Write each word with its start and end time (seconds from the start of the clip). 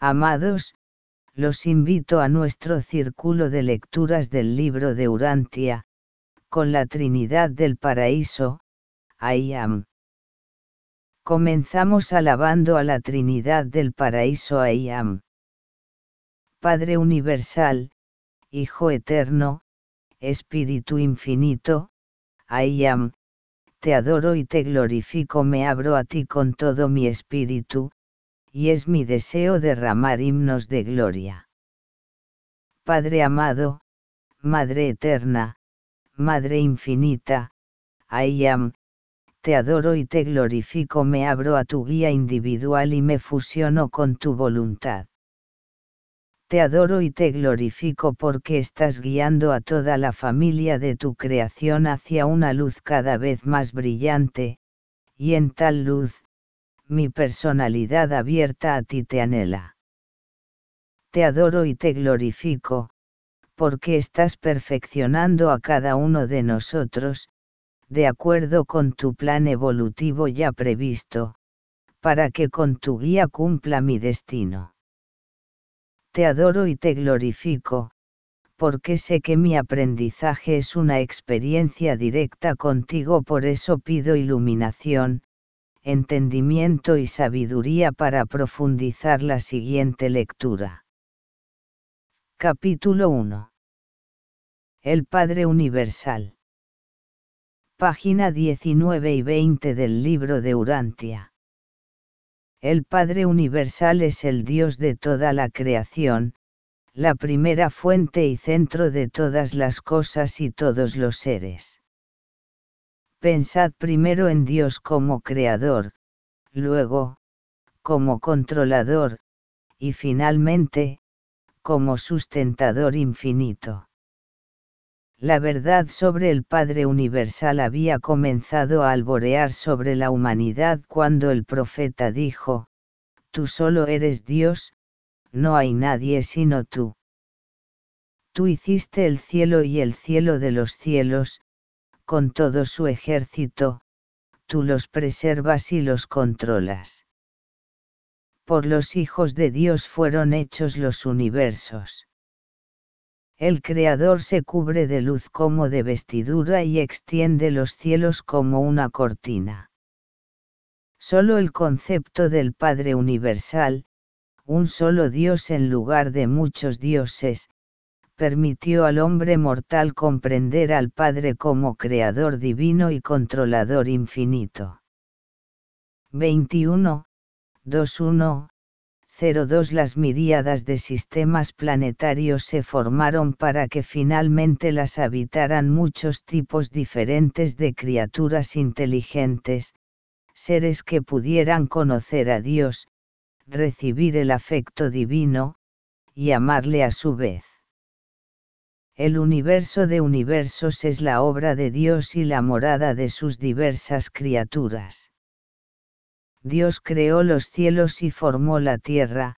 Amados, 0.00 0.74
los 1.34 1.66
invito 1.66 2.20
a 2.20 2.28
nuestro 2.28 2.80
círculo 2.80 3.50
de 3.50 3.64
lecturas 3.64 4.30
del 4.30 4.54
libro 4.54 4.94
de 4.94 5.08
Urantia, 5.08 5.86
con 6.48 6.70
la 6.70 6.86
Trinidad 6.86 7.50
del 7.50 7.76
Paraíso, 7.76 8.60
I 9.20 9.54
am. 9.54 9.86
Comenzamos 11.24 12.12
alabando 12.12 12.76
a 12.76 12.84
la 12.84 13.00
Trinidad 13.00 13.66
del 13.66 13.92
Paraíso 13.92 14.64
I 14.64 14.88
am. 14.90 15.22
Padre 16.60 16.96
Universal, 16.96 17.90
Hijo 18.52 18.92
Eterno, 18.92 19.62
Espíritu 20.20 20.98
Infinito, 20.98 21.90
I 22.48 22.86
am, 22.86 23.14
te 23.80 23.96
adoro 23.96 24.36
y 24.36 24.44
te 24.44 24.62
glorifico, 24.62 25.42
me 25.42 25.66
abro 25.66 25.96
a 25.96 26.04
ti 26.04 26.24
con 26.24 26.54
todo 26.54 26.88
mi 26.88 27.08
espíritu, 27.08 27.90
y 28.52 28.70
es 28.70 28.88
mi 28.88 29.04
deseo 29.04 29.60
derramar 29.60 30.20
himnos 30.20 30.68
de 30.68 30.84
gloria. 30.84 31.48
Padre 32.84 33.22
amado, 33.22 33.80
Madre 34.40 34.88
eterna, 34.88 35.56
Madre 36.16 36.58
infinita, 36.58 37.50
I 38.10 38.46
am, 38.46 38.72
te 39.40 39.56
adoro 39.56 39.94
y 39.94 40.04
te 40.04 40.24
glorifico, 40.24 41.04
me 41.04 41.26
abro 41.26 41.56
a 41.56 41.64
tu 41.64 41.84
guía 41.84 42.10
individual 42.10 42.94
y 42.94 43.02
me 43.02 43.18
fusiono 43.18 43.88
con 43.88 44.16
tu 44.16 44.34
voluntad. 44.34 45.06
Te 46.48 46.60
adoro 46.62 47.02
y 47.02 47.10
te 47.10 47.30
glorifico 47.30 48.14
porque 48.14 48.58
estás 48.58 49.00
guiando 49.00 49.52
a 49.52 49.60
toda 49.60 49.98
la 49.98 50.12
familia 50.12 50.78
de 50.78 50.96
tu 50.96 51.14
creación 51.14 51.86
hacia 51.86 52.24
una 52.24 52.54
luz 52.54 52.80
cada 52.80 53.18
vez 53.18 53.44
más 53.44 53.72
brillante, 53.72 54.58
y 55.16 55.34
en 55.34 55.50
tal 55.50 55.84
luz, 55.84 56.22
mi 56.88 57.08
personalidad 57.08 58.12
abierta 58.12 58.76
a 58.76 58.82
ti 58.82 59.04
te 59.04 59.20
anhela. 59.20 59.76
Te 61.10 61.24
adoro 61.24 61.64
y 61.64 61.74
te 61.74 61.92
glorifico, 61.92 62.90
porque 63.54 63.96
estás 63.96 64.36
perfeccionando 64.36 65.50
a 65.50 65.60
cada 65.60 65.96
uno 65.96 66.26
de 66.26 66.42
nosotros, 66.42 67.28
de 67.88 68.06
acuerdo 68.06 68.64
con 68.64 68.92
tu 68.92 69.14
plan 69.14 69.48
evolutivo 69.48 70.28
ya 70.28 70.52
previsto, 70.52 71.34
para 72.00 72.30
que 72.30 72.48
con 72.48 72.76
tu 72.76 72.98
guía 72.98 73.26
cumpla 73.26 73.80
mi 73.80 73.98
destino. 73.98 74.74
Te 76.12 76.26
adoro 76.26 76.66
y 76.66 76.76
te 76.76 76.94
glorifico, 76.94 77.90
porque 78.56 78.96
sé 78.96 79.20
que 79.20 79.36
mi 79.36 79.56
aprendizaje 79.56 80.56
es 80.56 80.74
una 80.74 81.00
experiencia 81.00 81.96
directa 81.96 82.56
contigo, 82.56 83.22
por 83.22 83.44
eso 83.44 83.78
pido 83.78 84.16
iluminación, 84.16 85.22
entendimiento 85.82 86.96
y 86.96 87.06
sabiduría 87.06 87.92
para 87.92 88.26
profundizar 88.26 89.22
la 89.22 89.40
siguiente 89.40 90.10
lectura. 90.10 90.84
Capítulo 92.36 93.08
1. 93.10 93.52
El 94.82 95.04
Padre 95.06 95.46
Universal 95.46 96.38
página 97.78 98.32
19 98.32 99.14
y 99.14 99.22
20 99.22 99.76
del 99.76 100.02
libro 100.02 100.40
de 100.40 100.56
Urantia. 100.56 101.32
El 102.60 102.82
Padre 102.82 103.24
Universal 103.24 104.02
es 104.02 104.24
el 104.24 104.42
Dios 104.44 104.78
de 104.78 104.96
toda 104.96 105.32
la 105.32 105.48
creación, 105.48 106.34
la 106.92 107.14
primera 107.14 107.70
fuente 107.70 108.26
y 108.26 108.36
centro 108.36 108.90
de 108.90 109.08
todas 109.08 109.54
las 109.54 109.80
cosas 109.80 110.40
y 110.40 110.50
todos 110.50 110.96
los 110.96 111.18
seres. 111.18 111.80
Pensad 113.20 113.72
primero 113.72 114.28
en 114.28 114.44
Dios 114.44 114.78
como 114.78 115.20
creador, 115.20 115.92
luego, 116.52 117.16
como 117.82 118.20
controlador, 118.20 119.18
y 119.76 119.92
finalmente, 119.92 121.00
como 121.62 121.98
sustentador 121.98 122.94
infinito. 122.94 123.88
La 125.18 125.40
verdad 125.40 125.88
sobre 125.88 126.30
el 126.30 126.44
Padre 126.44 126.86
Universal 126.86 127.58
había 127.58 127.98
comenzado 127.98 128.84
a 128.84 128.92
alborear 128.92 129.52
sobre 129.52 129.96
la 129.96 130.12
humanidad 130.12 130.80
cuando 130.86 131.32
el 131.32 131.44
profeta 131.44 132.12
dijo, 132.12 132.68
Tú 133.32 133.48
solo 133.48 133.88
eres 133.88 134.24
Dios, 134.24 134.74
no 135.32 135.56
hay 135.56 135.74
nadie 135.74 136.22
sino 136.22 136.62
tú. 136.62 136.94
Tú 138.32 138.46
hiciste 138.46 139.06
el 139.06 139.18
cielo 139.18 139.64
y 139.64 139.80
el 139.80 139.94
cielo 139.94 140.38
de 140.38 140.52
los 140.52 140.72
cielos, 140.76 141.40
con 142.08 142.30
todo 142.30 142.64
su 142.64 142.86
ejército, 142.86 143.82
tú 144.46 144.62
los 144.62 144.88
preservas 144.88 145.72
y 145.72 145.82
los 145.82 146.06
controlas. 146.06 147.04
Por 148.46 148.64
los 148.64 148.96
hijos 148.96 149.34
de 149.34 149.50
Dios 149.50 149.86
fueron 149.86 150.32
hechos 150.32 150.78
los 150.78 151.04
universos. 151.04 152.06
El 153.36 153.60
Creador 153.60 154.22
se 154.22 154.42
cubre 154.42 154.86
de 154.86 155.02
luz 155.02 155.28
como 155.28 155.68
de 155.68 155.82
vestidura 155.82 156.64
y 156.64 156.80
extiende 156.80 157.50
los 157.50 157.72
cielos 157.72 158.22
como 158.22 158.60
una 158.60 158.88
cortina. 158.88 159.70
Solo 160.98 161.36
el 161.36 161.52
concepto 161.52 162.30
del 162.30 162.54
Padre 162.54 162.94
Universal, 162.94 163.84
un 164.46 164.66
solo 164.66 165.10
Dios 165.10 165.50
en 165.50 165.68
lugar 165.68 166.10
de 166.12 166.26
muchos 166.26 166.80
dioses, 166.80 167.50
permitió 168.18 168.84
al 168.84 168.98
hombre 168.98 169.38
mortal 169.38 169.94
comprender 169.94 170.72
al 170.72 170.90
Padre 170.90 171.36
como 171.36 171.76
Creador 171.76 172.38
divino 172.38 172.90
y 172.90 173.00
controlador 173.00 173.86
infinito. 173.86 174.80
21, 176.10 177.06
21, 177.62 178.48
02 179.20 179.72
Las 179.72 179.96
miríadas 179.96 180.64
de 180.64 180.78
sistemas 180.78 181.52
planetarios 181.52 182.42
se 182.42 182.64
formaron 182.64 183.34
para 183.34 183.68
que 183.68 183.84
finalmente 183.84 184.72
las 184.72 184.98
habitaran 184.98 185.70
muchos 185.70 186.24
tipos 186.24 186.72
diferentes 186.72 187.56
de 187.56 187.72
criaturas 187.72 188.56
inteligentes, 188.56 189.74
seres 190.34 190.82
que 190.82 191.02
pudieran 191.02 191.68
conocer 191.68 192.30
a 192.30 192.40
Dios, 192.40 192.88
recibir 193.46 194.16
el 194.16 194.32
afecto 194.32 194.90
divino, 194.90 195.54
y 196.14 196.32
amarle 196.32 196.82
a 196.82 196.90
su 196.90 197.14
vez. 197.14 197.57
El 198.98 199.16
universo 199.16 199.86
de 199.86 200.00
universos 200.00 200.84
es 200.84 201.00
la 201.00 201.22
obra 201.22 201.54
de 201.54 201.70
Dios 201.70 202.16
y 202.16 202.24
la 202.24 202.42
morada 202.42 202.96
de 202.96 203.10
sus 203.10 203.38
diversas 203.38 204.10
criaturas. 204.10 205.12
Dios 206.42 206.80
creó 206.80 207.22
los 207.22 207.44
cielos 207.44 208.02
y 208.02 208.10
formó 208.10 208.58
la 208.58 208.76
tierra, 208.76 209.36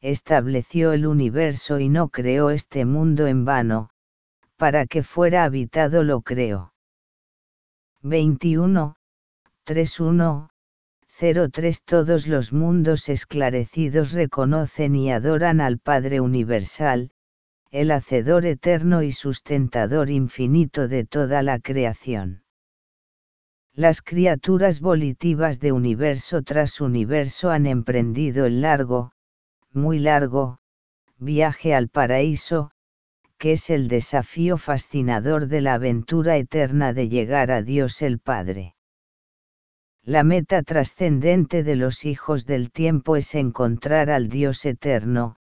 estableció 0.00 0.94
el 0.94 1.06
universo 1.06 1.80
y 1.80 1.90
no 1.90 2.08
creó 2.08 2.48
este 2.48 2.86
mundo 2.86 3.26
en 3.26 3.44
vano, 3.44 3.90
para 4.56 4.86
que 4.86 5.02
fuera 5.02 5.44
habitado 5.44 6.02
lo 6.02 6.22
creó. 6.22 6.72
21, 8.00 8.96
31, 9.64 10.48
03 11.52 11.82
Todos 11.84 12.26
los 12.26 12.54
mundos 12.54 13.10
esclarecidos 13.10 14.12
reconocen 14.12 14.96
y 14.96 15.12
adoran 15.12 15.60
al 15.60 15.78
Padre 15.78 16.22
Universal, 16.22 17.10
el 17.74 17.90
Hacedor 17.90 18.46
eterno 18.46 19.02
y 19.02 19.10
sustentador 19.10 20.08
infinito 20.08 20.86
de 20.86 21.04
toda 21.04 21.42
la 21.42 21.58
creación. 21.58 22.44
Las 23.72 24.00
criaturas 24.00 24.78
volitivas 24.78 25.58
de 25.58 25.72
universo 25.72 26.42
tras 26.42 26.80
universo 26.80 27.50
han 27.50 27.66
emprendido 27.66 28.46
el 28.46 28.60
largo, 28.60 29.10
muy 29.72 29.98
largo, 29.98 30.58
viaje 31.18 31.74
al 31.74 31.88
paraíso, 31.88 32.70
que 33.38 33.54
es 33.54 33.70
el 33.70 33.88
desafío 33.88 34.56
fascinador 34.56 35.48
de 35.48 35.60
la 35.60 35.74
aventura 35.74 36.36
eterna 36.36 36.92
de 36.92 37.08
llegar 37.08 37.50
a 37.50 37.62
Dios 37.62 38.02
el 38.02 38.20
Padre. 38.20 38.76
La 40.04 40.22
meta 40.22 40.62
trascendente 40.62 41.64
de 41.64 41.74
los 41.74 42.04
hijos 42.04 42.46
del 42.46 42.70
tiempo 42.70 43.16
es 43.16 43.34
encontrar 43.34 44.10
al 44.10 44.28
Dios 44.28 44.64
eterno, 44.64 45.38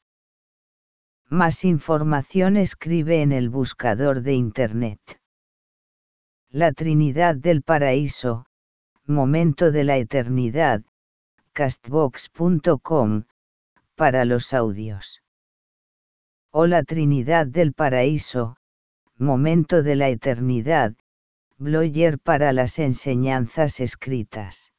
Más 1.30 1.64
información 1.64 2.58
escribe 2.58 3.22
en 3.22 3.32
el 3.32 3.50
buscador 3.50 4.22
de 4.22 4.34
Internet. 4.34 5.00
La 6.50 6.74
Trinidad 6.74 7.36
del 7.36 7.62
Paraíso, 7.62 8.46
Momento 9.06 9.72
de 9.72 9.86
la 9.86 9.96
Eternidad, 9.98 10.82
castbox.com, 11.54 13.24
para 13.96 14.26
los 14.26 14.54
audios 14.54 15.22
o 16.52 16.68
la 16.68 16.84
Trinidad 16.84 17.48
del 17.48 17.74
Paraíso, 17.74 18.58
momento 19.18 19.84
de 19.84 19.96
la 19.96 20.10
eternidad, 20.10 20.94
Bloyer 21.58 22.20
para 22.20 22.54
las 22.54 22.80
enseñanzas 22.80 23.80
escritas. 23.80 24.71